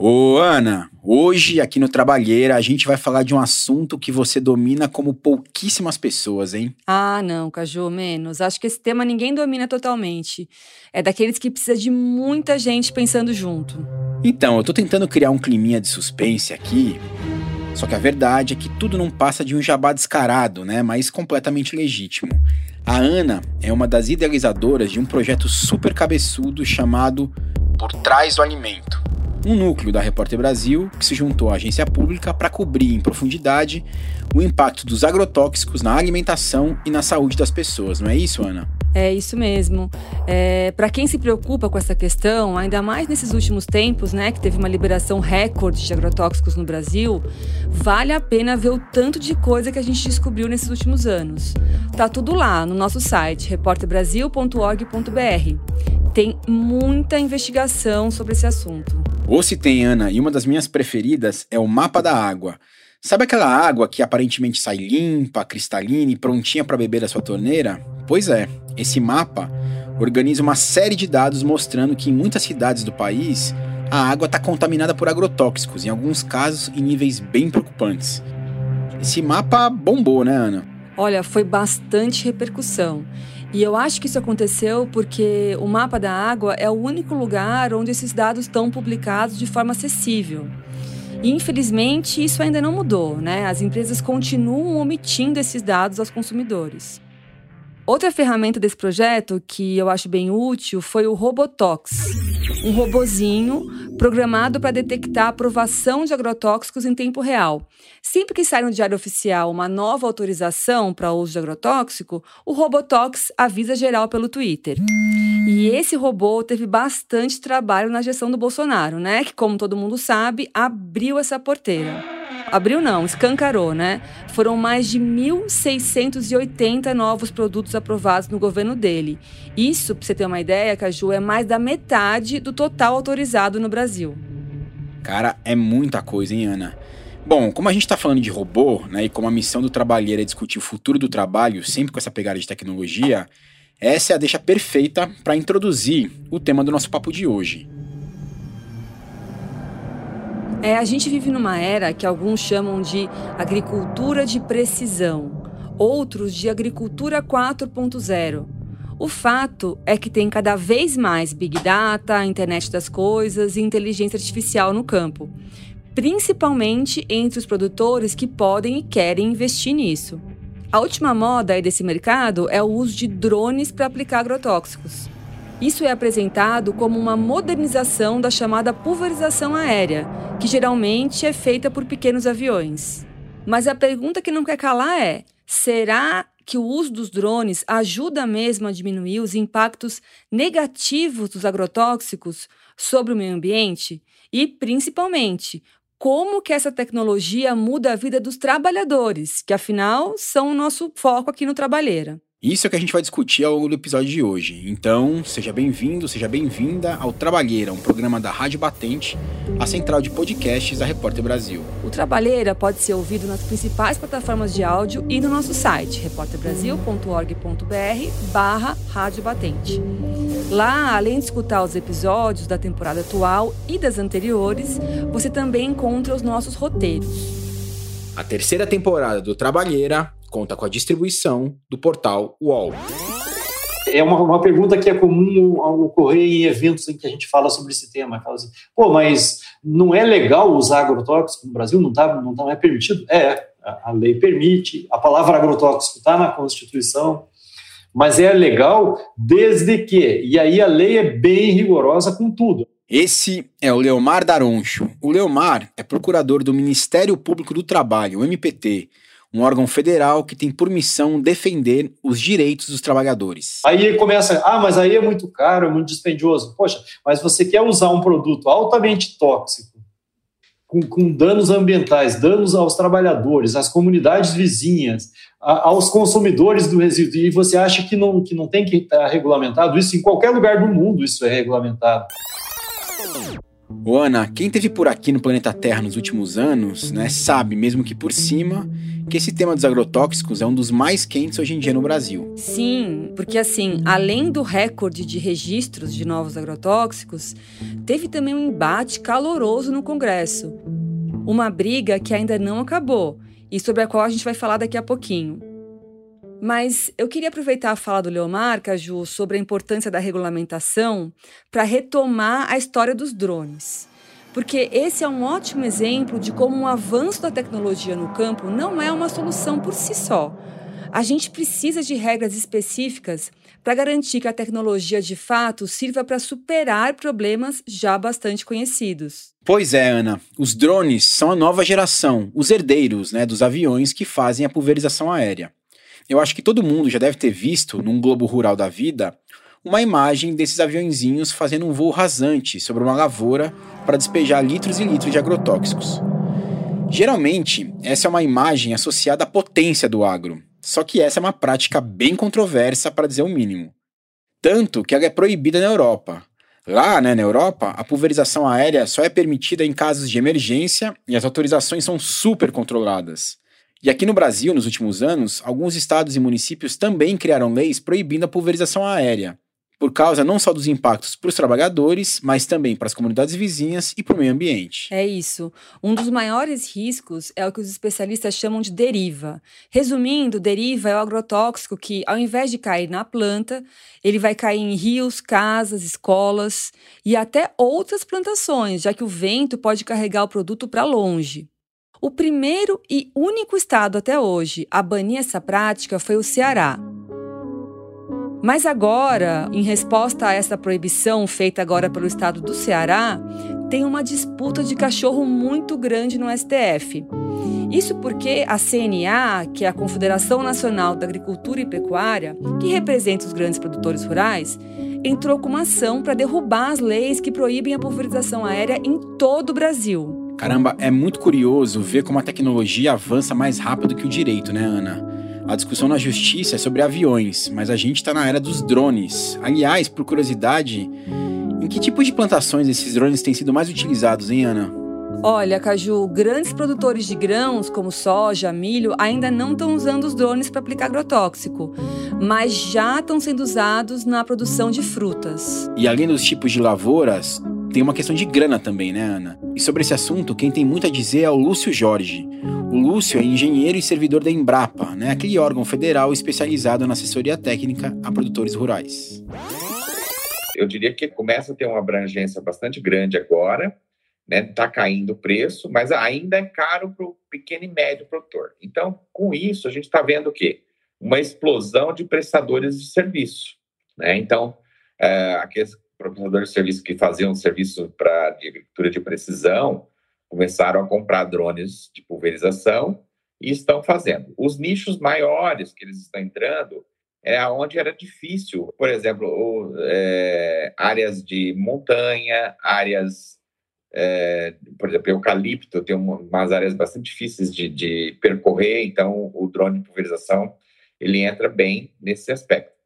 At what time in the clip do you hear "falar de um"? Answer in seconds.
2.96-3.40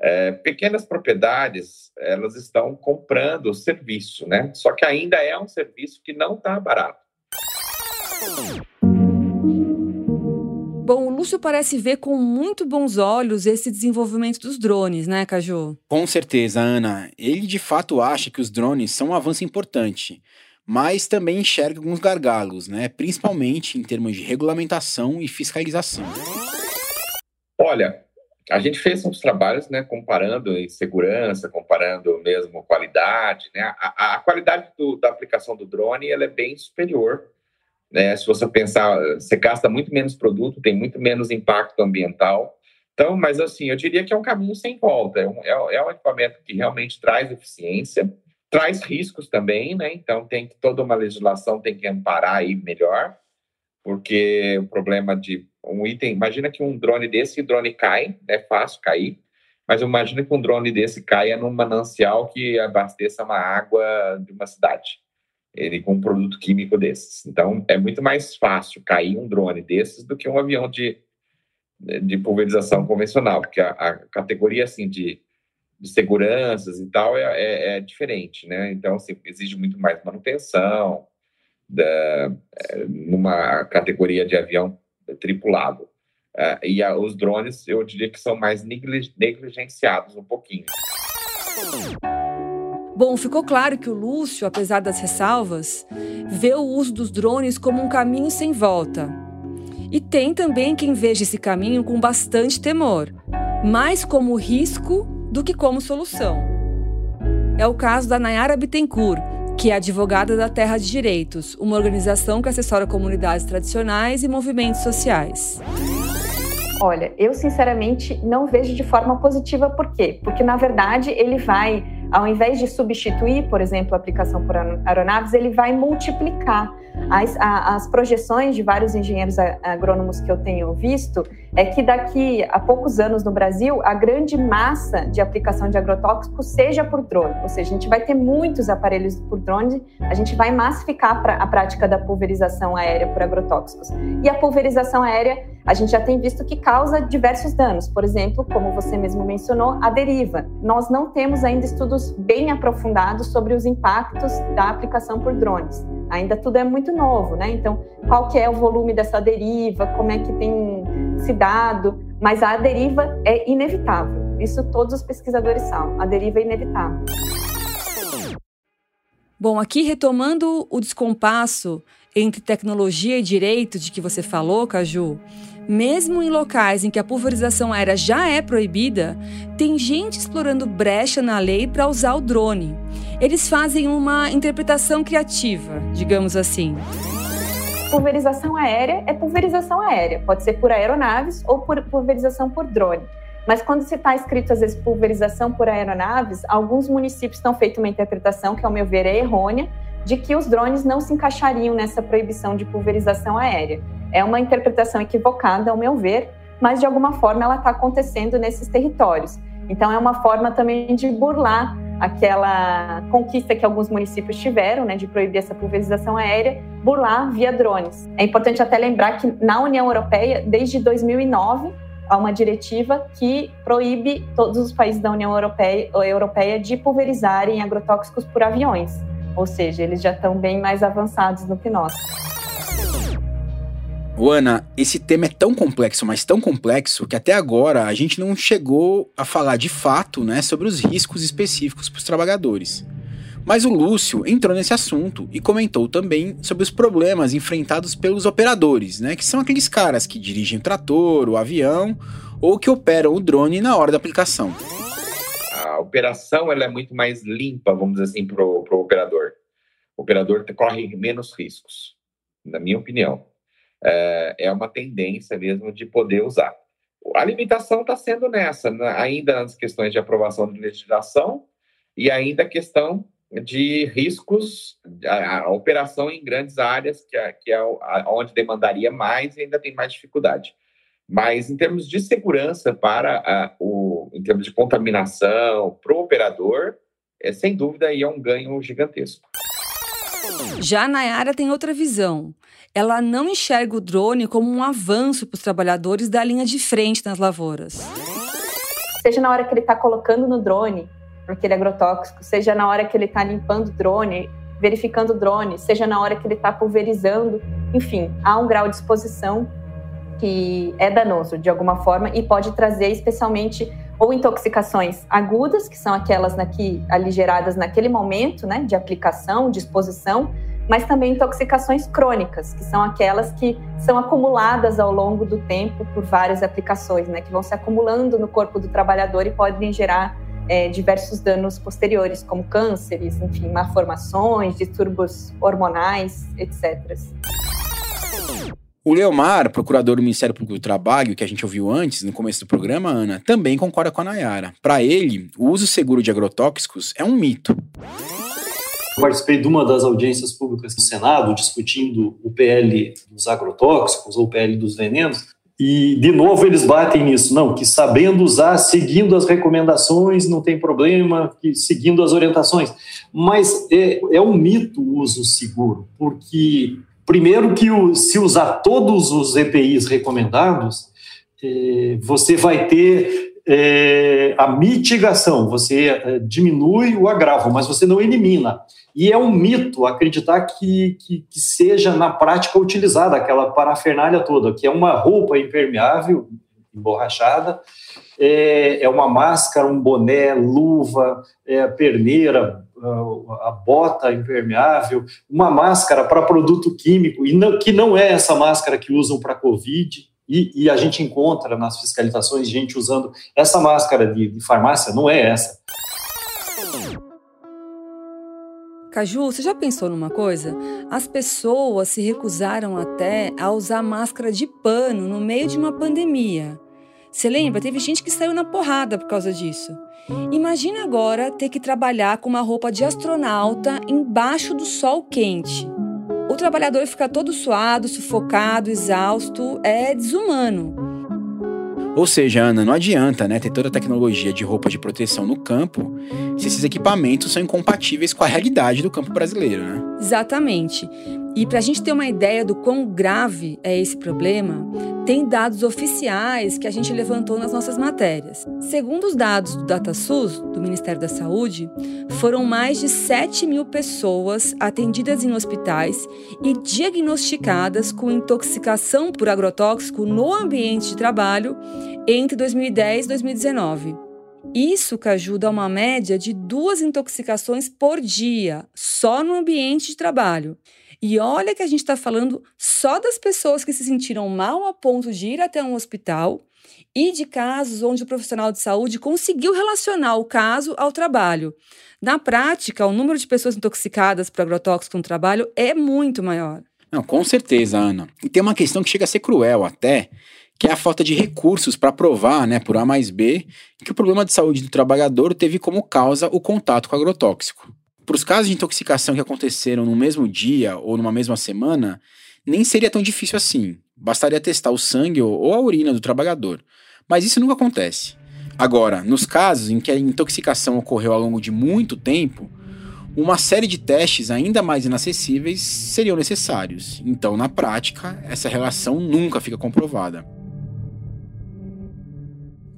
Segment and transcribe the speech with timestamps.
[0.00, 4.52] É, pequenas propriedades, elas estão comprando o serviço, né?
[4.54, 7.00] Só que ainda é um serviço que não está barato.
[10.88, 15.76] Bom, o Lúcio parece ver com muito bons olhos esse desenvolvimento dos drones, né, Caju?
[15.86, 17.10] Com certeza, Ana.
[17.18, 20.22] Ele de fato acha que os drones são um avanço importante,
[20.64, 22.88] mas também enxerga alguns gargalos, né?
[22.88, 26.04] Principalmente em termos de regulamentação e fiscalização.
[27.60, 28.02] Olha,
[28.50, 34.18] a gente fez uns trabalhos, né, comparando em segurança, comparando mesmo qualidade, né, a, a
[34.20, 37.28] qualidade do, da aplicação do drone, ela é bem superior,
[37.90, 42.58] né, se você pensar, você gasta muito menos produto, tem muito menos impacto ambiental,
[42.94, 45.84] então, mas assim, eu diria que é um caminho sem volta, é um, é, é
[45.84, 48.12] um equipamento que realmente traz eficiência,
[48.50, 53.16] traz riscos também, né, então tem que, toda uma legislação tem que amparar aí melhor,
[53.82, 58.80] porque o problema de um item, imagina que um drone desse, drone cai, é fácil
[58.80, 59.18] cair,
[59.66, 64.46] mas imagina que um drone desse caia num manancial que abasteça uma água de uma
[64.46, 65.00] cidade,
[65.54, 67.26] ele com um produto químico desses.
[67.26, 70.98] Então, é muito mais fácil cair um drone desses do que um avião de,
[71.78, 75.20] de pulverização convencional, porque a, a categoria assim de
[75.80, 78.72] de seguranças e tal é, é, é diferente, né?
[78.72, 81.06] Então, assim, exige muito mais manutenção
[81.68, 82.32] da,
[82.70, 84.78] é, numa categoria de avião
[85.20, 85.88] tripulado.
[86.36, 90.66] Uh, e a, os drones, eu diria que são mais negligenciados um pouquinho.
[92.96, 95.86] Bom, ficou claro que o Lúcio, apesar das ressalvas,
[96.28, 99.08] vê o uso dos drones como um caminho sem volta.
[99.90, 103.12] E tem também quem veja esse caminho com bastante temor,
[103.64, 106.38] mais como risco do que como solução.
[107.58, 109.20] É o caso da Nayara Bittencourt,
[109.58, 114.82] que é advogada da Terra de Direitos, uma organização que assessora comunidades tradicionais e movimentos
[114.82, 115.60] sociais.
[116.80, 120.20] Olha, eu sinceramente não vejo de forma positiva por quê?
[120.22, 125.34] Porque na verdade ele vai ao invés de substituir, por exemplo, a aplicação por aeronaves,
[125.34, 126.74] ele vai multiplicar.
[127.10, 131.22] As, as projeções de vários engenheiros agrônomos que eu tenho visto
[131.54, 136.46] é que daqui a poucos anos no Brasil, a grande massa de aplicação de agrotóxicos
[136.46, 137.34] seja por drone.
[137.42, 141.46] Ou seja, a gente vai ter muitos aparelhos por drone, a gente vai massificar a
[141.46, 143.90] prática da pulverização aérea por agrotóxicos.
[144.22, 147.88] E a pulverização aérea, a gente já tem visto que causa diversos danos.
[147.88, 150.46] Por exemplo, como você mesmo mencionou, a deriva.
[150.62, 155.86] Nós não temos ainda estudos bem aprofundados sobre os impactos da aplicação por drones.
[156.10, 157.50] Ainda tudo é muito novo, né?
[157.50, 160.77] Então, qual que é o volume dessa deriva, como é que tem
[161.20, 164.36] se dado, mas a deriva é inevitável.
[164.40, 166.00] Isso todos os pesquisadores sabem.
[166.00, 167.04] A deriva é inevitável.
[169.40, 171.82] Bom, aqui retomando o descompasso
[172.14, 175.20] entre tecnologia e direito de que você falou, Caju,
[175.68, 179.16] mesmo em locais em que a pulverização aérea já é proibida,
[179.56, 182.74] tem gente explorando brecha na lei para usar o drone.
[183.20, 186.74] Eles fazem uma interpretação criativa, digamos assim.
[187.90, 193.00] Pulverização aérea é pulverização aérea, pode ser por aeronaves ou por pulverização por drone.
[193.46, 197.88] Mas quando se está escrito, às vezes, pulverização por aeronaves, alguns municípios estão feito uma
[197.88, 199.70] interpretação que, ao meu ver, é errônea,
[200.04, 203.80] de que os drones não se encaixariam nessa proibição de pulverização aérea.
[204.12, 206.30] É uma interpretação equivocada, ao meu ver,
[206.60, 209.38] mas de alguma forma ela está acontecendo nesses territórios.
[209.66, 215.06] Então é uma forma também de burlar aquela conquista que alguns municípios tiveram, né, de
[215.06, 218.08] proibir essa pulverização aérea, burlar via drones.
[218.16, 221.72] É importante até lembrar que na União Europeia, desde 2009,
[222.08, 228.24] há uma diretiva que proíbe todos os países da União Europeia, Europeia de pulverizarem agrotóxicos
[228.24, 228.98] por aviões.
[229.36, 231.92] Ou seja, eles já estão bem mais avançados do que nós.
[234.26, 238.34] Ana, esse tema é tão complexo, mas tão complexo, que até agora a gente não
[238.34, 242.84] chegou a falar de fato né, sobre os riscos específicos para os trabalhadores.
[243.44, 248.98] Mas o Lúcio entrou nesse assunto e comentou também sobre os problemas enfrentados pelos operadores,
[248.98, 251.96] né, que são aqueles caras que dirigem o trator, o avião
[252.40, 254.52] ou que operam o drone na hora da aplicação.
[255.64, 259.30] A operação ela é muito mais limpa, vamos dizer assim, para o operador.
[259.96, 261.94] O operador corre menos riscos,
[262.44, 263.27] na minha opinião
[263.84, 266.54] é, é uma tendência mesmo de poder usar.
[267.14, 271.44] A limitação está sendo nessa, ainda nas questões de aprovação de legislação
[271.96, 277.62] e ainda a questão de riscos, a operação em grandes áreas, que é, que é
[278.06, 280.54] onde demandaria mais e ainda tem mais dificuldade.
[281.08, 286.76] Mas em termos de segurança para a, o, em termos de contaminação para o operador,
[287.20, 289.28] é sem dúvida aí é um ganho gigantesco.
[290.60, 292.34] Já a Nayara tem outra visão
[292.78, 297.04] ela não enxerga o drone como um avanço para os trabalhadores da linha de frente
[297.04, 297.84] nas lavouras.
[299.02, 300.88] Seja na hora que ele está colocando no drone
[301.26, 304.30] aquele agrotóxico, seja na hora que ele está limpando o drone,
[304.60, 307.42] verificando o drone, seja na hora que ele está pulverizando,
[307.74, 309.50] enfim, há um grau de exposição
[310.20, 315.92] que é danoso de alguma forma e pode trazer especialmente ou intoxicações agudas, que são
[315.92, 320.32] aquelas na que, ali geradas naquele momento né, de aplicação, de exposição,
[320.68, 326.04] mas também intoxicações crônicas, que são aquelas que são acumuladas ao longo do tempo por
[326.04, 330.16] várias aplicações, né, que vão se acumulando no corpo do trabalhador e podem gerar
[330.48, 336.96] é, diversos danos posteriores, como cânceres, enfim, malformações, distúrbios hormonais, etc.
[338.84, 342.40] O Leomar, procurador do Ministério Público do Trabalho, que a gente ouviu antes, no começo
[342.40, 344.54] do programa, Ana, também concorda com a Nayara.
[344.62, 347.54] Para ele, o uso seguro de agrotóxicos é um mito
[349.00, 354.28] participei de uma das audiências públicas no Senado discutindo o PL dos agrotóxicos ou o
[354.28, 355.26] PL dos venenos.
[355.60, 360.58] E, de novo, eles batem nisso, não, que sabendo usar, seguindo as recomendações, não tem
[360.58, 362.72] problema, que seguindo as orientações.
[363.12, 369.10] Mas é, é um mito o uso seguro, porque, primeiro, que o, se usar todos
[369.10, 370.90] os EPIs recomendados,
[371.42, 377.98] é, você vai ter é, a mitigação, você é, diminui o agravo, mas você não
[377.98, 378.60] elimina.
[378.94, 384.52] E é um mito acreditar que, que, que, seja na prática utilizada aquela parafernália toda,
[384.52, 386.28] que é uma roupa impermeável,
[386.74, 387.58] emborrachada,
[388.20, 392.64] é, é uma máscara, um boné, luva, é, perneira,
[393.40, 398.76] a bota impermeável, uma máscara para produto químico, e não, que não é essa máscara
[398.76, 404.12] que usam para Covid, e, e, a gente encontra nas fiscalizações gente usando essa máscara
[404.12, 405.58] de, de farmácia, não é essa.
[408.90, 410.56] Caju, você já pensou numa coisa?
[410.90, 416.58] As pessoas se recusaram até a usar máscara de pano no meio de uma pandemia.
[417.10, 417.60] Você lembra?
[417.60, 419.72] Teve gente que saiu na porrada por causa disso.
[420.32, 425.68] Imagina agora ter que trabalhar com uma roupa de astronauta embaixo do sol quente.
[426.28, 430.88] O trabalhador fica todo suado, sufocado, exausto, é desumano.
[431.96, 435.36] Ou seja, Ana, não adianta né, ter toda a tecnologia de roupa de proteção no
[435.36, 435.92] campo
[436.36, 439.82] se esses equipamentos são incompatíveis com a realidade do campo brasileiro, né?
[439.98, 440.88] Exatamente.
[441.38, 444.68] E para a gente ter uma ideia do quão grave é esse problema,
[445.06, 448.44] tem dados oficiais que a gente levantou nas nossas matérias.
[448.58, 451.70] Segundo os dados do DataSUS, do Ministério da Saúde,
[452.18, 456.08] foram mais de 7 mil pessoas atendidas em hospitais
[456.42, 461.56] e diagnosticadas com intoxicação por agrotóxico no ambiente de trabalho
[462.08, 463.96] entre 2010 e 2019.
[464.52, 469.96] Isso que ajuda a uma média de duas intoxicações por dia, só no ambiente de
[469.96, 470.58] trabalho.
[471.00, 474.74] E olha que a gente está falando só das pessoas que se sentiram mal a
[474.74, 476.40] ponto de ir até um hospital
[476.94, 481.54] e de casos onde o profissional de saúde conseguiu relacionar o caso ao trabalho.
[482.02, 486.62] Na prática, o número de pessoas intoxicadas por agrotóxicos no trabalho é muito maior.
[486.90, 488.08] Não, com certeza, Ana.
[488.24, 490.10] E tem uma questão que chega a ser cruel até,
[490.58, 493.46] que é a falta de recursos para provar, né, por A mais B,
[493.84, 497.72] que o problema de saúde do trabalhador teve como causa o contato com agrotóxico.
[498.08, 502.00] Para os casos de intoxicação que aconteceram no mesmo dia ou numa mesma semana,
[502.46, 503.76] nem seria tão difícil assim.
[503.94, 506.64] Bastaria testar o sangue ou a urina do trabalhador.
[507.06, 508.14] Mas isso nunca acontece.
[508.56, 512.50] Agora, nos casos em que a intoxicação ocorreu ao longo de muito tempo,
[513.14, 517.02] uma série de testes ainda mais inacessíveis seriam necessários.
[517.04, 520.24] Então, na prática, essa relação nunca fica comprovada.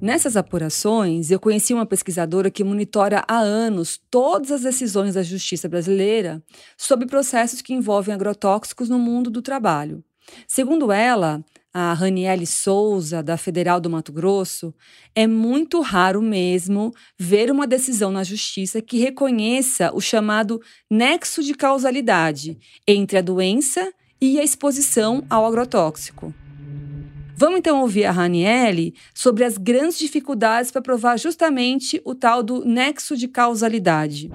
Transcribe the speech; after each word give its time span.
Nessas 0.01 0.35
apurações, 0.35 1.29
eu 1.29 1.39
conheci 1.39 1.75
uma 1.75 1.85
pesquisadora 1.85 2.49
que 2.49 2.63
monitora 2.63 3.23
há 3.27 3.37
anos 3.37 4.01
todas 4.09 4.51
as 4.51 4.61
decisões 4.63 5.13
da 5.13 5.21
justiça 5.21 5.69
brasileira 5.69 6.41
sobre 6.75 7.05
processos 7.05 7.61
que 7.61 7.71
envolvem 7.71 8.11
agrotóxicos 8.11 8.89
no 8.89 8.97
mundo 8.97 9.29
do 9.29 9.43
trabalho. 9.43 10.03
Segundo 10.47 10.91
ela, 10.91 11.45
a 11.71 11.93
Raniele 11.93 12.47
Souza, 12.47 13.21
da 13.21 13.37
Federal 13.37 13.79
do 13.79 13.91
Mato 13.91 14.11
Grosso, 14.11 14.73
é 15.13 15.27
muito 15.27 15.81
raro 15.81 16.19
mesmo 16.19 16.91
ver 17.15 17.51
uma 17.51 17.67
decisão 17.67 18.09
na 18.09 18.23
justiça 18.23 18.81
que 18.81 18.97
reconheça 18.97 19.91
o 19.93 20.01
chamado 20.01 20.59
nexo 20.89 21.43
de 21.43 21.53
causalidade 21.53 22.57
entre 22.87 23.19
a 23.19 23.21
doença 23.21 23.93
e 24.19 24.39
a 24.39 24.43
exposição 24.43 25.23
ao 25.29 25.45
agrotóxico. 25.45 26.33
Vamos 27.35 27.59
então 27.59 27.81
ouvir 27.81 28.05
a 28.05 28.11
Raniele 28.11 28.93
sobre 29.13 29.43
as 29.43 29.57
grandes 29.57 29.97
dificuldades 29.97 30.71
para 30.71 30.81
provar 30.81 31.17
justamente 31.17 32.01
o 32.05 32.13
tal 32.13 32.43
do 32.43 32.63
nexo 32.65 33.17
de 33.17 33.27
causalidade. 33.27 34.29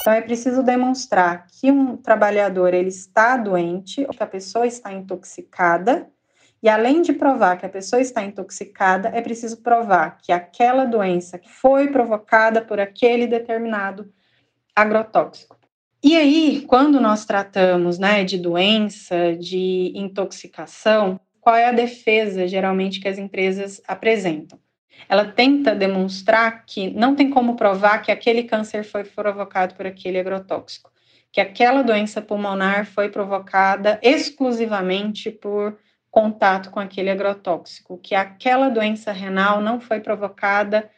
Então 0.00 0.12
é 0.12 0.20
preciso 0.20 0.62
demonstrar 0.62 1.46
que 1.48 1.70
um 1.70 1.96
trabalhador 1.96 2.72
ele 2.72 2.88
está 2.88 3.36
doente, 3.36 4.06
que 4.06 4.22
a 4.22 4.26
pessoa 4.26 4.66
está 4.66 4.92
intoxicada, 4.92 6.08
e 6.62 6.68
além 6.68 7.00
de 7.00 7.12
provar 7.12 7.56
que 7.56 7.66
a 7.66 7.70
pessoa 7.70 8.00
está 8.00 8.22
intoxicada, 8.22 9.08
é 9.14 9.20
preciso 9.20 9.62
provar 9.62 10.18
que 10.18 10.30
aquela 10.30 10.84
doença 10.84 11.40
foi 11.60 11.88
provocada 11.88 12.60
por 12.60 12.78
aquele 12.78 13.26
determinado 13.26 14.12
agrotóxico. 14.76 15.56
E 16.02 16.16
aí, 16.16 16.64
quando 16.66 17.00
nós 17.00 17.24
tratamos 17.24 17.98
né, 17.98 18.24
de 18.24 18.38
doença, 18.38 19.36
de 19.36 19.92
intoxicação, 19.94 21.20
qual 21.40 21.56
é 21.56 21.66
a 21.66 21.72
defesa 21.72 22.46
geralmente 22.46 23.00
que 23.00 23.08
as 23.08 23.18
empresas 23.18 23.80
apresentam? 23.86 24.58
Ela 25.08 25.24
tenta 25.24 25.74
demonstrar 25.74 26.64
que 26.66 26.90
não 26.90 27.16
tem 27.16 27.30
como 27.30 27.56
provar 27.56 28.02
que 28.02 28.12
aquele 28.12 28.44
câncer 28.44 28.84
foi 28.84 29.04
provocado 29.04 29.74
por 29.74 29.86
aquele 29.86 30.18
agrotóxico, 30.18 30.90
que 31.32 31.40
aquela 31.40 31.82
doença 31.82 32.20
pulmonar 32.20 32.84
foi 32.84 33.08
provocada 33.08 33.98
exclusivamente 34.02 35.30
por 35.30 35.78
contato 36.10 36.70
com 36.70 36.80
aquele 36.80 37.10
agrotóxico, 37.10 37.96
que 37.98 38.14
aquela 38.14 38.68
doença 38.68 39.12
renal 39.12 39.60
não 39.60 39.80
foi 39.80 40.00
provocada 40.00 40.90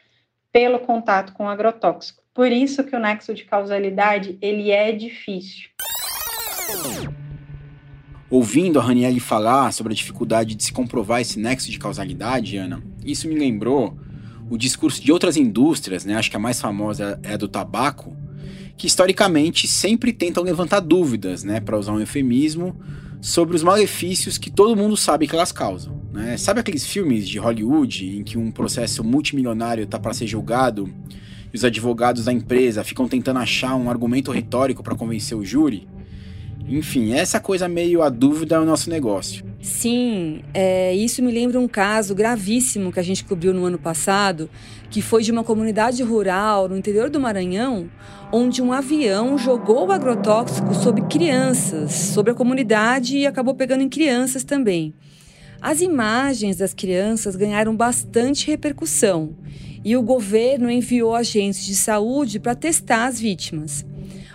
pelo 0.50 0.81
contato 0.81 1.33
com 1.33 1.44
o 1.44 1.48
agrotóxico. 1.48 2.22
Por 2.35 2.50
isso 2.50 2.83
que 2.83 2.96
o 2.96 2.98
nexo 2.98 3.35
de 3.35 3.44
causalidade 3.44 4.38
ele 4.40 4.70
é 4.70 4.90
difícil 4.90 5.70
ouvindo 8.33 8.81
a 8.81 8.83
Ranieri 8.83 9.21
falar 9.21 9.71
sobre 9.73 9.92
a 9.92 9.95
dificuldade 9.97 10.55
de 10.55 10.64
se 10.64 10.73
comprovar 10.73 11.21
esse 11.21 11.38
nexo 11.38 11.71
de 11.71 11.79
causalidade, 11.79 12.57
Ana, 12.57 12.83
isso 13.05 13.29
me 13.29 13.35
lembrou 13.35 13.95
o 14.49 14.57
discurso 14.57 15.03
de 15.03 15.12
outras 15.12 15.37
indústrias, 15.37 16.07
né? 16.07 16.14
Acho 16.14 16.31
que 16.31 16.37
a 16.37 16.40
mais 16.40 16.59
famosa 16.59 17.21
é 17.23 17.35
a 17.35 17.37
do 17.37 17.47
tabaco, 17.47 18.16
que 18.75 18.87
historicamente 18.87 19.68
sempre 19.68 20.14
tentam 20.14 20.42
levantar 20.42 20.81
dúvidas, 20.81 21.45
né, 21.45 21.61
para 21.61 21.79
usar 21.79 21.92
um 21.92 22.01
eufemismo, 22.01 22.75
sobre 23.21 23.55
os 23.55 23.62
malefícios 23.62 24.38
que 24.38 24.51
todo 24.51 24.75
mundo 24.75 24.97
sabe 24.97 25.29
que 25.29 25.35
elas 25.35 25.53
causam. 25.53 26.01
Né? 26.11 26.38
Sabe 26.38 26.59
aqueles 26.59 26.87
filmes 26.87 27.29
de 27.29 27.38
Hollywood 27.38 28.16
em 28.16 28.25
que 28.25 28.38
um 28.38 28.51
processo 28.51 29.05
multimilionário 29.05 29.85
está 29.85 29.99
para 29.99 30.14
ser 30.14 30.27
julgado 30.27 30.88
e 31.53 31.57
os 31.57 31.64
advogados 31.66 32.25
da 32.25 32.33
empresa 32.33 32.83
ficam 32.83 33.07
tentando 33.07 33.40
achar 33.40 33.77
um 33.77 33.90
argumento 33.90 34.33
retórico 34.33 34.83
para 34.83 34.95
convencer 34.95 35.37
o 35.37 35.45
júri? 35.45 35.87
Enfim, 36.68 37.12
essa 37.12 37.38
coisa 37.40 37.68
meio 37.68 38.03
a 38.03 38.09
dúvida 38.09 38.57
é 38.57 38.59
o 38.59 38.64
nosso 38.64 38.88
negócio. 38.88 39.44
Sim, 39.61 40.42
é, 40.53 40.94
isso 40.94 41.22
me 41.22 41.31
lembra 41.31 41.61
um 41.61 41.68
caso 41.68 42.14
gravíssimo 42.14 42.90
que 42.90 42.98
a 42.98 43.03
gente 43.03 43.25
cobriu 43.25 43.55
no 43.55 43.64
ano 43.64 43.79
passado, 43.79 44.51
que 44.90 45.01
foi 45.01 45.22
de 45.22 45.31
uma 45.31 45.44
comunidade 45.44 46.03
rural 46.03 46.68
no 46.68 46.77
interior 46.77 47.09
do 47.09 47.20
Maranhão, 47.20 47.88
onde 48.33 48.62
um 48.62 48.72
avião 48.72 49.37
jogou 49.37 49.92
agrotóxico 49.92 50.75
sobre 50.75 51.03
crianças, 51.03 51.92
sobre 51.92 52.33
a 52.33 52.35
comunidade 52.35 53.18
e 53.18 53.27
acabou 53.27 53.55
pegando 53.55 53.83
em 53.83 53.88
crianças 53.88 54.42
também. 54.42 54.94
As 55.61 55.81
imagens 55.81 56.57
das 56.57 56.75
crianças 56.75 57.37
ganharam 57.37 57.77
bastante 57.77 58.48
repercussão 58.48 59.37
e 59.85 59.96
o 59.96 60.03
governo 60.03 60.70
enviou 60.70 61.14
agentes 61.14 61.64
de 61.64 61.75
saúde 61.75 62.40
para 62.40 62.55
testar 62.55 63.07
as 63.07 63.20
vítimas. 63.20 63.85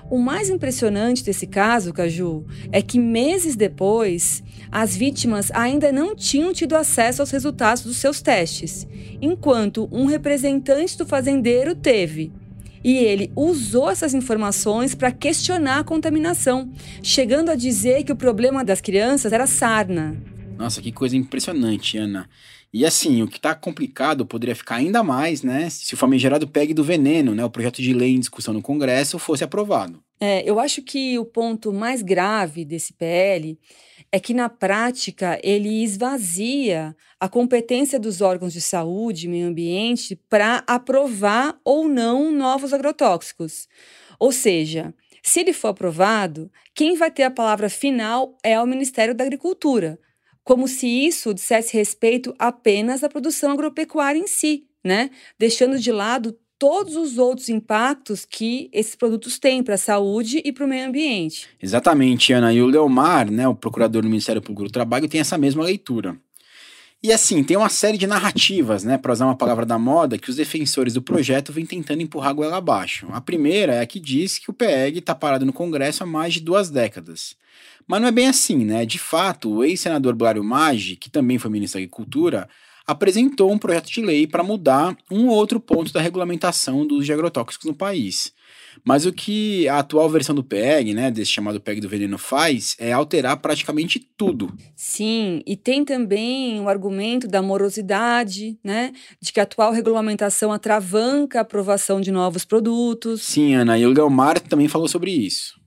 O 0.10 0.18
mais 0.18 0.50
impressionante 0.50 1.24
desse 1.24 1.46
caso, 1.46 1.92
Caju, 1.92 2.46
é 2.72 2.82
que 2.82 2.98
meses 2.98 3.58
depois, 3.58 4.42
as 4.72 4.96
vítimas 4.96 5.52
ainda 5.52 5.92
não 5.92 6.16
tinham 6.16 6.54
tido 6.54 6.76
acesso 6.76 7.22
aos 7.22 7.30
resultados 7.30 7.84
dos 7.84 7.98
seus 7.98 8.22
testes, 8.22 8.88
enquanto 9.22 9.90
um 9.92 10.06
representante 10.06 10.98
do 10.98 11.06
fazendeiro 11.06 11.76
teve. 11.76 12.32
E 12.82 12.96
ele 12.96 13.32
usou 13.36 13.90
essas 13.90 14.14
informações 14.14 14.96
para 14.96 15.12
questionar 15.12 15.80
a 15.80 15.84
contaminação, 15.84 16.72
chegando 17.04 17.50
a 17.50 17.56
dizer 17.56 18.06
que 18.06 18.12
o 18.14 18.16
problema 18.16 18.64
das 18.64 18.80
crianças 18.80 19.34
era 19.34 19.46
sarna. 19.46 20.16
Nossa, 20.58 20.82
que 20.82 20.92
coisa 20.92 21.18
impressionante, 21.18 21.98
Ana. 21.98 22.30
E 22.78 22.86
assim, 22.86 23.24
o 23.24 23.28
que 23.28 23.38
está 23.38 23.56
complicado 23.56 24.24
poderia 24.24 24.56
ficar 24.56 24.76
ainda 24.76 25.02
mais, 25.02 25.42
né, 25.42 25.68
se 25.68 25.96
o 25.96 25.98
famigerado 25.98 26.48
PEG 26.48 26.76
do 26.76 26.84
veneno, 26.84 27.34
né, 27.34 27.44
o 27.44 27.50
projeto 27.50 27.82
de 27.82 27.92
lei 27.92 28.14
em 28.14 28.20
discussão 28.20 28.54
no 28.54 28.62
Congresso, 28.62 29.18
fosse 29.18 29.44
aprovado. 29.44 30.00
É, 30.20 30.48
eu 30.48 30.60
acho 30.60 30.84
que 30.84 31.18
o 31.18 31.26
ponto 31.26 31.74
mais 31.74 32.04
grave 32.04 32.64
desse 32.64 32.94
PL 32.94 33.58
é 34.12 34.20
que, 34.20 34.32
na 34.32 34.48
prática, 34.48 35.40
ele 35.42 35.84
esvazia 35.84 36.96
a 37.20 37.28
competência 37.28 38.00
dos 38.00 38.22
órgãos 38.22 38.54
de 38.54 38.62
saúde 38.62 39.26
e 39.26 39.30
meio 39.30 39.48
ambiente 39.48 40.16
para 40.30 40.64
aprovar 40.68 41.60
ou 41.66 41.88
não 41.88 42.32
novos 42.32 42.74
agrotóxicos. 42.74 43.68
Ou 44.20 44.32
seja, 44.32 44.94
se 45.24 45.40
ele 45.40 45.52
for 45.52 45.70
aprovado, 45.70 46.52
quem 46.76 46.96
vai 46.96 47.10
ter 47.10 47.24
a 47.24 47.32
palavra 47.32 47.72
final 47.72 48.38
é 48.44 48.62
o 48.62 48.68
Ministério 48.68 49.16
da 49.16 49.24
Agricultura, 49.24 50.00
como 50.48 50.66
se 50.66 50.88
isso 50.88 51.34
dissesse 51.34 51.76
respeito 51.76 52.34
apenas 52.40 53.04
à 53.04 53.10
produção 53.10 53.52
agropecuária 53.52 54.18
em 54.18 54.28
si, 54.28 54.64
né? 54.82 55.10
Deixando 55.38 55.78
de 55.78 55.92
lado 55.92 56.38
todos 56.58 56.96
os 56.96 57.18
outros 57.18 57.50
impactos 57.50 58.24
que 58.24 58.70
esses 58.72 58.96
produtos 58.96 59.38
têm 59.38 59.62
para 59.62 59.76
a 59.76 59.78
saúde 59.78 60.42
e 60.46 60.54
para 60.54 60.64
o 60.64 60.68
meio 60.68 60.88
ambiente. 60.88 61.50
Exatamente, 61.62 62.32
Ana. 62.32 62.54
E 62.54 62.62
o 62.62 62.66
Leomar, 62.66 63.30
né, 63.30 63.46
o 63.46 63.54
procurador 63.54 64.04
do 64.04 64.08
Ministério 64.08 64.42
Público 64.42 64.70
do 64.70 64.72
Trabalho, 64.72 65.10
tem 65.10 65.20
essa 65.20 65.38
mesma 65.38 65.66
leitura. 65.66 66.18
E 67.04 67.12
assim, 67.12 67.44
tem 67.44 67.58
uma 67.58 67.68
série 67.68 67.98
de 67.98 68.08
narrativas, 68.08 68.86
né, 68.86 68.98
para 68.98 69.12
usar 69.12 69.26
uma 69.26 69.36
palavra 69.36 69.66
da 69.66 69.78
moda, 69.78 70.18
que 70.18 70.30
os 70.30 70.38
defensores 70.38 70.94
do 70.94 71.02
projeto 71.02 71.52
vêm 71.52 71.66
tentando 71.66 72.02
empurrar 72.02 72.30
a 72.30 72.34
goela 72.34 72.58
abaixo. 72.58 73.06
A 73.12 73.20
primeira 73.20 73.74
é 73.74 73.82
a 73.82 73.86
que 73.86 74.00
diz 74.00 74.40
que 74.40 74.50
o 74.50 74.54
PEG 74.54 75.00
está 75.00 75.14
parado 75.14 75.46
no 75.46 75.52
Congresso 75.52 76.04
há 76.04 76.06
mais 76.06 76.36
de 76.36 76.40
duas 76.40 76.70
décadas. 76.70 77.36
Mas 77.88 78.02
não 78.02 78.08
é 78.10 78.12
bem 78.12 78.28
assim, 78.28 78.66
né? 78.66 78.86
De 78.86 79.00
fato, 79.00 79.50
o 79.50 79.64
ex-senador 79.64 80.14
Blário 80.14 80.44
Maggi, 80.44 80.96
que 80.96 81.10
também 81.10 81.38
foi 81.38 81.50
ministro 81.50 81.80
da 81.80 81.84
Agricultura, 81.84 82.50
apresentou 82.86 83.52
um 83.52 83.58
projeto 83.58 83.88
de 83.88 84.02
lei 84.02 84.26
para 84.26 84.44
mudar 84.44 84.96
um 85.12 85.28
ou 85.28 85.36
outro 85.36 85.60
ponto 85.60 85.92
da 85.92 86.02
regulamentação 86.02 86.88
dos 86.88 87.10
agrotóxicos 87.10 87.66
no 87.66 87.74
país. 87.74 88.34
Mas 88.86 89.06
o 89.06 89.12
que 89.12 89.68
a 89.68 89.80
atual 89.80 90.10
versão 90.10 90.36
do 90.36 90.44
PEG, 90.44 90.94
né, 90.94 91.12
desse 91.12 91.32
chamado 91.32 91.60
PEG 91.60 91.82
do 91.82 91.90
veneno, 91.90 92.18
faz 92.18 92.76
é 92.80 92.94
alterar 92.94 93.38
praticamente 93.38 94.00
tudo. 94.16 94.54
Sim, 94.76 95.42
e 95.46 95.58
tem 95.58 95.84
também 95.84 96.62
o 96.62 96.70
argumento 96.70 97.28
da 97.28 97.42
morosidade, 97.42 98.58
né, 98.64 98.94
de 99.22 99.34
que 99.34 99.40
a 99.40 99.44
atual 99.44 99.72
regulamentação 99.72 100.52
atravanca 100.54 101.40
a 101.40 101.42
aprovação 101.42 102.00
de 102.00 102.12
novos 102.12 102.46
produtos. 102.46 103.24
Sim, 103.24 103.56
Ana, 103.56 103.78
e 103.78 103.86
o 103.86 103.92
Leomar 103.92 104.40
também 104.40 104.68
falou 104.68 104.88
sobre 104.88 105.12
isso. 105.12 105.60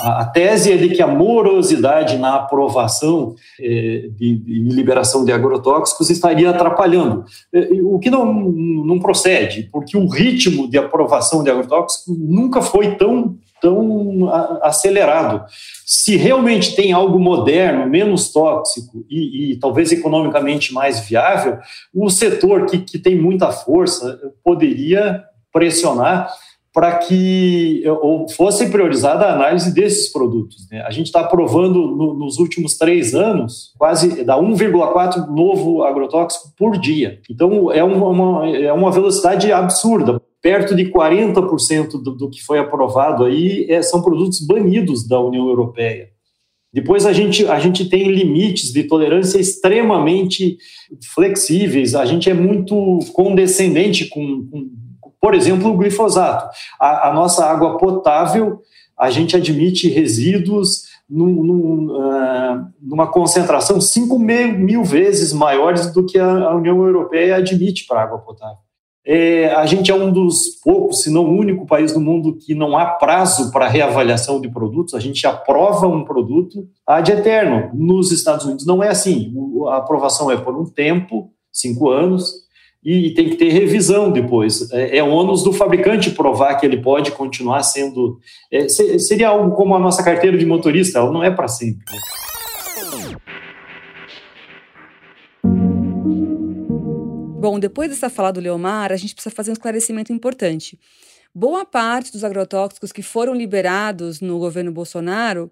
A 0.00 0.24
tese 0.24 0.72
é 0.72 0.76
de 0.76 0.90
que 0.90 1.02
a 1.02 1.06
morosidade 1.06 2.16
na 2.16 2.36
aprovação 2.36 3.34
eh, 3.60 4.08
de, 4.16 4.34
liberação 4.46 5.24
de 5.24 5.32
agrotóxicos 5.32 6.10
estaria 6.10 6.50
atrapalhando, 6.50 7.24
eh, 7.52 7.68
o 7.82 7.98
que 7.98 8.10
não, 8.10 8.32
não 8.32 8.98
procede, 8.98 9.68
porque 9.72 9.96
o 9.96 10.08
ritmo 10.08 10.68
de 10.68 10.78
aprovação 10.78 11.42
de 11.42 11.50
agrotóxicos 11.50 12.16
nunca 12.18 12.62
foi 12.62 12.96
tão, 12.96 13.36
tão 13.60 14.28
acelerado. 14.62 15.44
Se 15.84 16.16
realmente 16.16 16.76
tem 16.76 16.92
algo 16.92 17.18
moderno, 17.18 17.88
menos 17.88 18.30
tóxico 18.30 19.04
e, 19.10 19.52
e 19.52 19.56
talvez 19.56 19.90
economicamente 19.90 20.72
mais 20.72 21.00
viável, 21.00 21.58
o 21.94 22.08
setor 22.10 22.66
que, 22.66 22.78
que 22.78 22.98
tem 22.98 23.16
muita 23.16 23.50
força 23.50 24.18
poderia 24.44 25.24
pressionar 25.52 26.30
para 26.78 26.96
que 26.98 27.82
ou 28.02 28.28
fosse 28.28 28.70
priorizada 28.70 29.24
a 29.24 29.34
análise 29.34 29.74
desses 29.74 30.12
produtos. 30.12 30.70
Né? 30.70 30.80
A 30.82 30.92
gente 30.92 31.06
está 31.06 31.22
aprovando 31.22 31.88
no, 31.88 32.14
nos 32.14 32.38
últimos 32.38 32.78
três 32.78 33.16
anos 33.16 33.72
quase 33.76 34.22
dá 34.22 34.36
1,4 34.36 35.26
novo 35.26 35.82
agrotóxico 35.82 36.52
por 36.56 36.78
dia. 36.78 37.20
Então 37.28 37.72
é 37.72 37.82
uma, 37.82 38.48
é 38.48 38.72
uma 38.72 38.92
velocidade 38.92 39.50
absurda. 39.50 40.22
Perto 40.40 40.76
de 40.76 40.84
40% 40.84 42.00
do, 42.00 42.12
do 42.14 42.30
que 42.30 42.40
foi 42.44 42.60
aprovado 42.60 43.24
aí 43.24 43.66
é, 43.68 43.82
são 43.82 44.00
produtos 44.00 44.38
banidos 44.46 45.04
da 45.04 45.18
União 45.18 45.48
Europeia. 45.48 46.10
Depois 46.72 47.06
a 47.06 47.12
gente, 47.12 47.44
a 47.48 47.58
gente 47.58 47.88
tem 47.88 48.04
limites 48.04 48.72
de 48.72 48.84
tolerância 48.84 49.40
extremamente 49.40 50.58
flexíveis, 51.12 51.96
a 51.96 52.04
gente 52.04 52.30
é 52.30 52.34
muito 52.34 53.00
condescendente 53.14 54.04
com, 54.04 54.46
com 54.46 54.78
por 55.20 55.34
exemplo, 55.34 55.70
o 55.70 55.76
glifosato. 55.76 56.48
A, 56.80 57.08
a 57.08 57.12
nossa 57.12 57.44
água 57.44 57.76
potável, 57.78 58.60
a 58.98 59.10
gente 59.10 59.36
admite 59.36 59.88
resíduos 59.88 60.88
num, 61.08 61.42
num, 61.42 61.86
uh, 61.96 62.66
numa 62.80 63.06
concentração 63.06 63.80
5 63.80 64.18
mil 64.18 64.84
vezes 64.84 65.32
maiores 65.32 65.92
do 65.92 66.04
que 66.04 66.18
a, 66.18 66.54
União 66.54 66.84
Europeia 66.84 67.36
admite 67.36 67.86
para 67.86 68.02
água 68.02 68.18
potável. 68.18 68.58
É, 69.10 69.54
a 69.54 69.64
gente 69.64 69.90
é 69.90 69.94
um 69.94 70.12
dos 70.12 70.60
poucos, 70.62 71.02
se 71.02 71.10
não 71.10 71.24
o 71.24 71.38
único 71.38 71.64
país 71.64 71.94
do 71.94 72.00
mundo 72.00 72.36
que 72.36 72.54
não 72.54 72.76
há 72.76 72.84
prazo 72.84 73.50
para 73.50 73.66
reavaliação 73.66 74.38
de 74.38 74.50
produtos. 74.50 74.92
A 74.92 75.00
gente 75.00 75.26
aprova 75.26 75.86
um 75.86 76.04
produto 76.04 76.68
ad 76.86 77.10
eterno. 77.10 77.70
Nos 77.72 78.12
Estados 78.12 78.44
Unidos 78.44 78.66
não 78.66 78.82
é 78.82 78.88
assim. 78.88 79.32
A 79.68 79.78
aprovação 79.78 80.30
é 80.30 80.36
por 80.36 80.54
um 80.54 80.66
tempo, 80.66 81.30
cinco 81.50 81.88
anos, 81.88 82.34
e 82.90 83.12
tem 83.12 83.28
que 83.28 83.36
ter 83.36 83.50
revisão 83.50 84.10
depois. 84.10 84.72
É, 84.72 84.96
é 84.96 85.02
ônus 85.02 85.42
do 85.42 85.52
fabricante 85.52 86.10
provar 86.12 86.54
que 86.54 86.64
ele 86.64 86.80
pode 86.80 87.10
continuar 87.12 87.62
sendo. 87.62 88.18
É, 88.50 88.66
seria 88.66 89.28
algo 89.28 89.54
como 89.54 89.74
a 89.74 89.78
nossa 89.78 90.02
carteira 90.02 90.38
de 90.38 90.46
motorista, 90.46 90.98
ela 90.98 91.12
não 91.12 91.22
é 91.22 91.30
para 91.30 91.48
sempre. 91.48 91.84
Né? 91.84 91.98
Bom, 97.38 97.58
depois 97.60 97.90
dessa 97.90 98.08
fala 98.08 98.32
do 98.32 98.40
Leomar, 98.40 98.90
a 98.90 98.96
gente 98.96 99.14
precisa 99.14 99.34
fazer 99.34 99.50
um 99.50 99.52
esclarecimento 99.52 100.10
importante. 100.10 100.78
Boa 101.34 101.66
parte 101.66 102.10
dos 102.10 102.24
agrotóxicos 102.24 102.90
que 102.90 103.02
foram 103.02 103.34
liberados 103.34 104.22
no 104.22 104.38
governo 104.38 104.72
Bolsonaro 104.72 105.50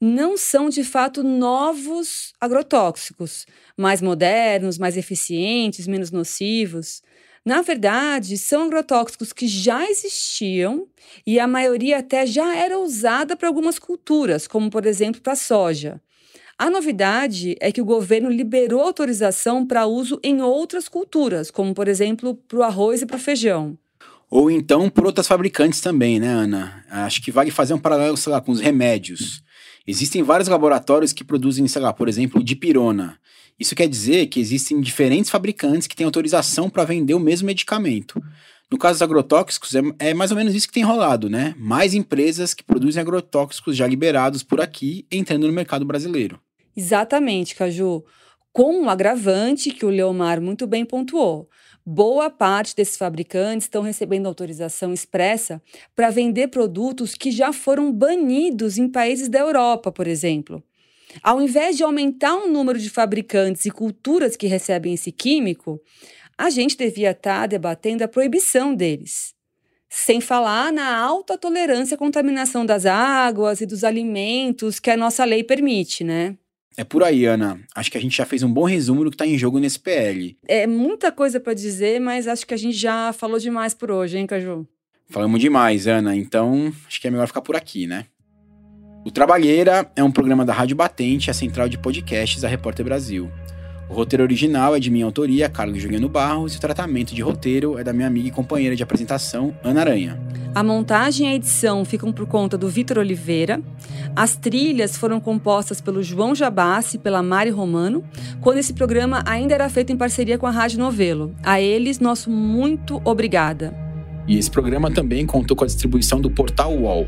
não 0.00 0.36
são 0.36 0.68
de 0.68 0.84
fato 0.84 1.22
novos 1.22 2.32
agrotóxicos, 2.40 3.46
mais 3.76 4.02
modernos, 4.02 4.78
mais 4.78 4.96
eficientes, 4.96 5.86
menos 5.86 6.10
nocivos. 6.10 7.02
Na 7.44 7.62
verdade, 7.62 8.36
são 8.36 8.64
agrotóxicos 8.64 9.32
que 9.32 9.46
já 9.46 9.88
existiam 9.88 10.86
e 11.26 11.38
a 11.38 11.46
maioria 11.46 11.98
até 11.98 12.26
já 12.26 12.56
era 12.56 12.78
usada 12.78 13.36
para 13.36 13.48
algumas 13.48 13.78
culturas, 13.78 14.46
como 14.46 14.68
por 14.68 14.84
exemplo 14.84 15.20
para 15.20 15.34
a 15.34 15.36
soja. 15.36 16.00
A 16.58 16.70
novidade 16.70 17.54
é 17.60 17.70
que 17.70 17.82
o 17.82 17.84
governo 17.84 18.30
liberou 18.30 18.80
autorização 18.80 19.66
para 19.66 19.86
uso 19.86 20.18
em 20.24 20.40
outras 20.40 20.88
culturas, 20.88 21.50
como 21.50 21.74
por 21.74 21.86
exemplo 21.86 22.34
para 22.34 22.58
o 22.58 22.62
arroz 22.62 23.02
e 23.02 23.06
para 23.06 23.16
o 23.16 23.20
feijão. 23.20 23.78
Ou 24.30 24.50
então 24.50 24.88
por 24.90 25.06
outras 25.06 25.28
fabricantes 25.28 25.80
também, 25.80 26.18
né, 26.18 26.28
Ana? 26.28 26.84
Acho 26.90 27.22
que 27.22 27.30
vale 27.30 27.50
fazer 27.50 27.74
um 27.74 27.78
paralelo, 27.78 28.16
sei 28.16 28.32
lá, 28.32 28.40
com 28.40 28.50
os 28.50 28.60
remédios. 28.60 29.42
Existem 29.86 30.22
vários 30.22 30.48
laboratórios 30.48 31.12
que 31.12 31.24
produzem, 31.24 31.68
sei 31.68 31.80
lá, 31.80 31.92
por 31.92 32.08
exemplo, 32.08 32.42
dipirona. 32.42 33.18
Isso 33.58 33.74
quer 33.74 33.88
dizer 33.88 34.26
que 34.26 34.40
existem 34.40 34.80
diferentes 34.80 35.30
fabricantes 35.30 35.86
que 35.86 35.96
têm 35.96 36.04
autorização 36.04 36.68
para 36.68 36.84
vender 36.84 37.14
o 37.14 37.20
mesmo 37.20 37.46
medicamento. 37.46 38.22
No 38.70 38.76
caso 38.76 38.94
dos 38.94 39.02
agrotóxicos, 39.02 39.74
é, 39.74 39.80
é, 39.98 40.14
mais 40.14 40.30
ou 40.32 40.36
menos 40.36 40.54
isso 40.54 40.66
que 40.66 40.74
tem 40.74 40.82
rolado, 40.82 41.30
né? 41.30 41.54
Mais 41.56 41.94
empresas 41.94 42.52
que 42.52 42.64
produzem 42.64 43.00
agrotóxicos 43.00 43.76
já 43.76 43.86
liberados 43.86 44.42
por 44.42 44.60
aqui 44.60 45.06
entrando 45.10 45.46
no 45.46 45.52
mercado 45.52 45.84
brasileiro. 45.84 46.40
Exatamente, 46.76 47.54
Caju. 47.54 48.04
Com 48.52 48.82
um 48.82 48.90
agravante 48.90 49.70
que 49.70 49.86
o 49.86 49.90
Leomar 49.90 50.40
muito 50.40 50.66
bem 50.66 50.84
pontuou. 50.84 51.48
Boa 51.88 52.28
parte 52.28 52.74
desses 52.74 52.96
fabricantes 52.96 53.66
estão 53.66 53.80
recebendo 53.80 54.26
autorização 54.26 54.92
expressa 54.92 55.62
para 55.94 56.10
vender 56.10 56.48
produtos 56.48 57.14
que 57.14 57.30
já 57.30 57.52
foram 57.52 57.92
banidos 57.92 58.76
em 58.76 58.88
países 58.88 59.28
da 59.28 59.38
Europa, 59.38 59.92
por 59.92 60.08
exemplo. 60.08 60.60
Ao 61.22 61.40
invés 61.40 61.76
de 61.76 61.84
aumentar 61.84 62.34
o 62.34 62.48
número 62.48 62.76
de 62.76 62.90
fabricantes 62.90 63.66
e 63.66 63.70
culturas 63.70 64.36
que 64.36 64.48
recebem 64.48 64.94
esse 64.94 65.12
químico, 65.12 65.80
a 66.36 66.50
gente 66.50 66.76
devia 66.76 67.12
estar 67.12 67.42
tá 67.42 67.46
debatendo 67.46 68.02
a 68.02 68.08
proibição 68.08 68.74
deles. 68.74 69.32
Sem 69.88 70.20
falar 70.20 70.72
na 70.72 70.98
alta 70.98 71.38
tolerância 71.38 71.94
à 71.94 71.98
contaminação 71.98 72.66
das 72.66 72.84
águas 72.84 73.60
e 73.60 73.66
dos 73.66 73.84
alimentos 73.84 74.80
que 74.80 74.90
a 74.90 74.96
nossa 74.96 75.24
lei 75.24 75.44
permite, 75.44 76.02
né? 76.02 76.36
É 76.76 76.84
por 76.84 77.02
aí, 77.02 77.24
Ana. 77.24 77.58
Acho 77.74 77.90
que 77.90 77.96
a 77.96 78.00
gente 78.00 78.16
já 78.16 78.26
fez 78.26 78.42
um 78.42 78.52
bom 78.52 78.64
resumo 78.64 79.02
do 79.02 79.10
que 79.10 79.14
está 79.14 79.26
em 79.26 79.38
jogo 79.38 79.58
nesse 79.58 79.78
PL. 79.78 80.36
É 80.46 80.66
muita 80.66 81.10
coisa 81.10 81.40
para 81.40 81.54
dizer, 81.54 82.00
mas 82.00 82.28
acho 82.28 82.46
que 82.46 82.52
a 82.52 82.56
gente 82.56 82.76
já 82.76 83.12
falou 83.14 83.38
demais 83.38 83.72
por 83.72 83.90
hoje, 83.90 84.18
hein, 84.18 84.26
Caju? 84.26 84.66
Falamos 85.08 85.40
demais, 85.40 85.86
Ana. 85.86 86.14
Então, 86.14 86.72
acho 86.86 87.00
que 87.00 87.08
é 87.08 87.10
melhor 87.10 87.26
ficar 87.26 87.40
por 87.40 87.56
aqui, 87.56 87.86
né? 87.86 88.04
O 89.06 89.10
Trabalheira 89.10 89.90
é 89.94 90.02
um 90.02 90.10
programa 90.10 90.44
da 90.44 90.52
Rádio 90.52 90.76
Batente, 90.76 91.30
a 91.30 91.34
central 91.34 91.68
de 91.68 91.78
podcasts 91.78 92.42
da 92.42 92.48
Repórter 92.48 92.84
Brasil. 92.84 93.30
O 93.88 93.94
roteiro 93.94 94.24
original 94.24 94.74
é 94.74 94.80
de 94.80 94.90
minha 94.90 95.04
autoria, 95.04 95.48
Carlos 95.48 95.80
Juliano 95.80 96.08
Barros, 96.08 96.54
e 96.54 96.56
o 96.56 96.60
tratamento 96.60 97.14
de 97.14 97.22
roteiro 97.22 97.78
é 97.78 97.84
da 97.84 97.92
minha 97.92 98.08
amiga 98.08 98.28
e 98.28 98.32
companheira 98.32 98.74
de 98.74 98.82
apresentação, 98.82 99.54
Ana 99.62 99.80
Aranha. 99.80 100.18
A 100.52 100.62
montagem 100.62 101.28
e 101.28 101.30
a 101.30 101.34
edição 101.34 101.84
ficam 101.84 102.12
por 102.12 102.26
conta 102.26 102.58
do 102.58 102.68
Vitor 102.68 102.98
Oliveira. 102.98 103.60
As 104.16 104.34
trilhas 104.34 104.96
foram 104.96 105.20
compostas 105.20 105.80
pelo 105.80 106.02
João 106.02 106.34
Jabassi 106.34 106.96
e 106.96 106.98
pela 106.98 107.22
Mari 107.22 107.50
Romano, 107.50 108.02
quando 108.40 108.58
esse 108.58 108.72
programa 108.72 109.22
ainda 109.24 109.54
era 109.54 109.68
feito 109.68 109.92
em 109.92 109.96
parceria 109.96 110.36
com 110.36 110.46
a 110.46 110.50
Rádio 110.50 110.80
Novelo. 110.80 111.32
A 111.44 111.60
eles, 111.60 112.00
nosso 112.00 112.28
muito 112.28 113.00
obrigada. 113.04 113.72
E 114.26 114.36
esse 114.36 114.50
programa 114.50 114.90
também 114.90 115.24
contou 115.24 115.56
com 115.56 115.62
a 115.62 115.66
distribuição 115.66 116.20
do 116.20 116.30
Portal 116.30 116.74
UOL. 116.74 117.06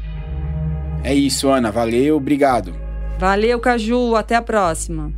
É 1.03 1.13
isso, 1.13 1.49
Ana. 1.49 1.73
Valeu, 1.73 2.17
obrigado. 2.17 2.73
Valeu, 3.19 3.59
Caju. 3.59 4.15
Até 4.15 4.37
a 4.37 4.43
próxima. 4.43 5.13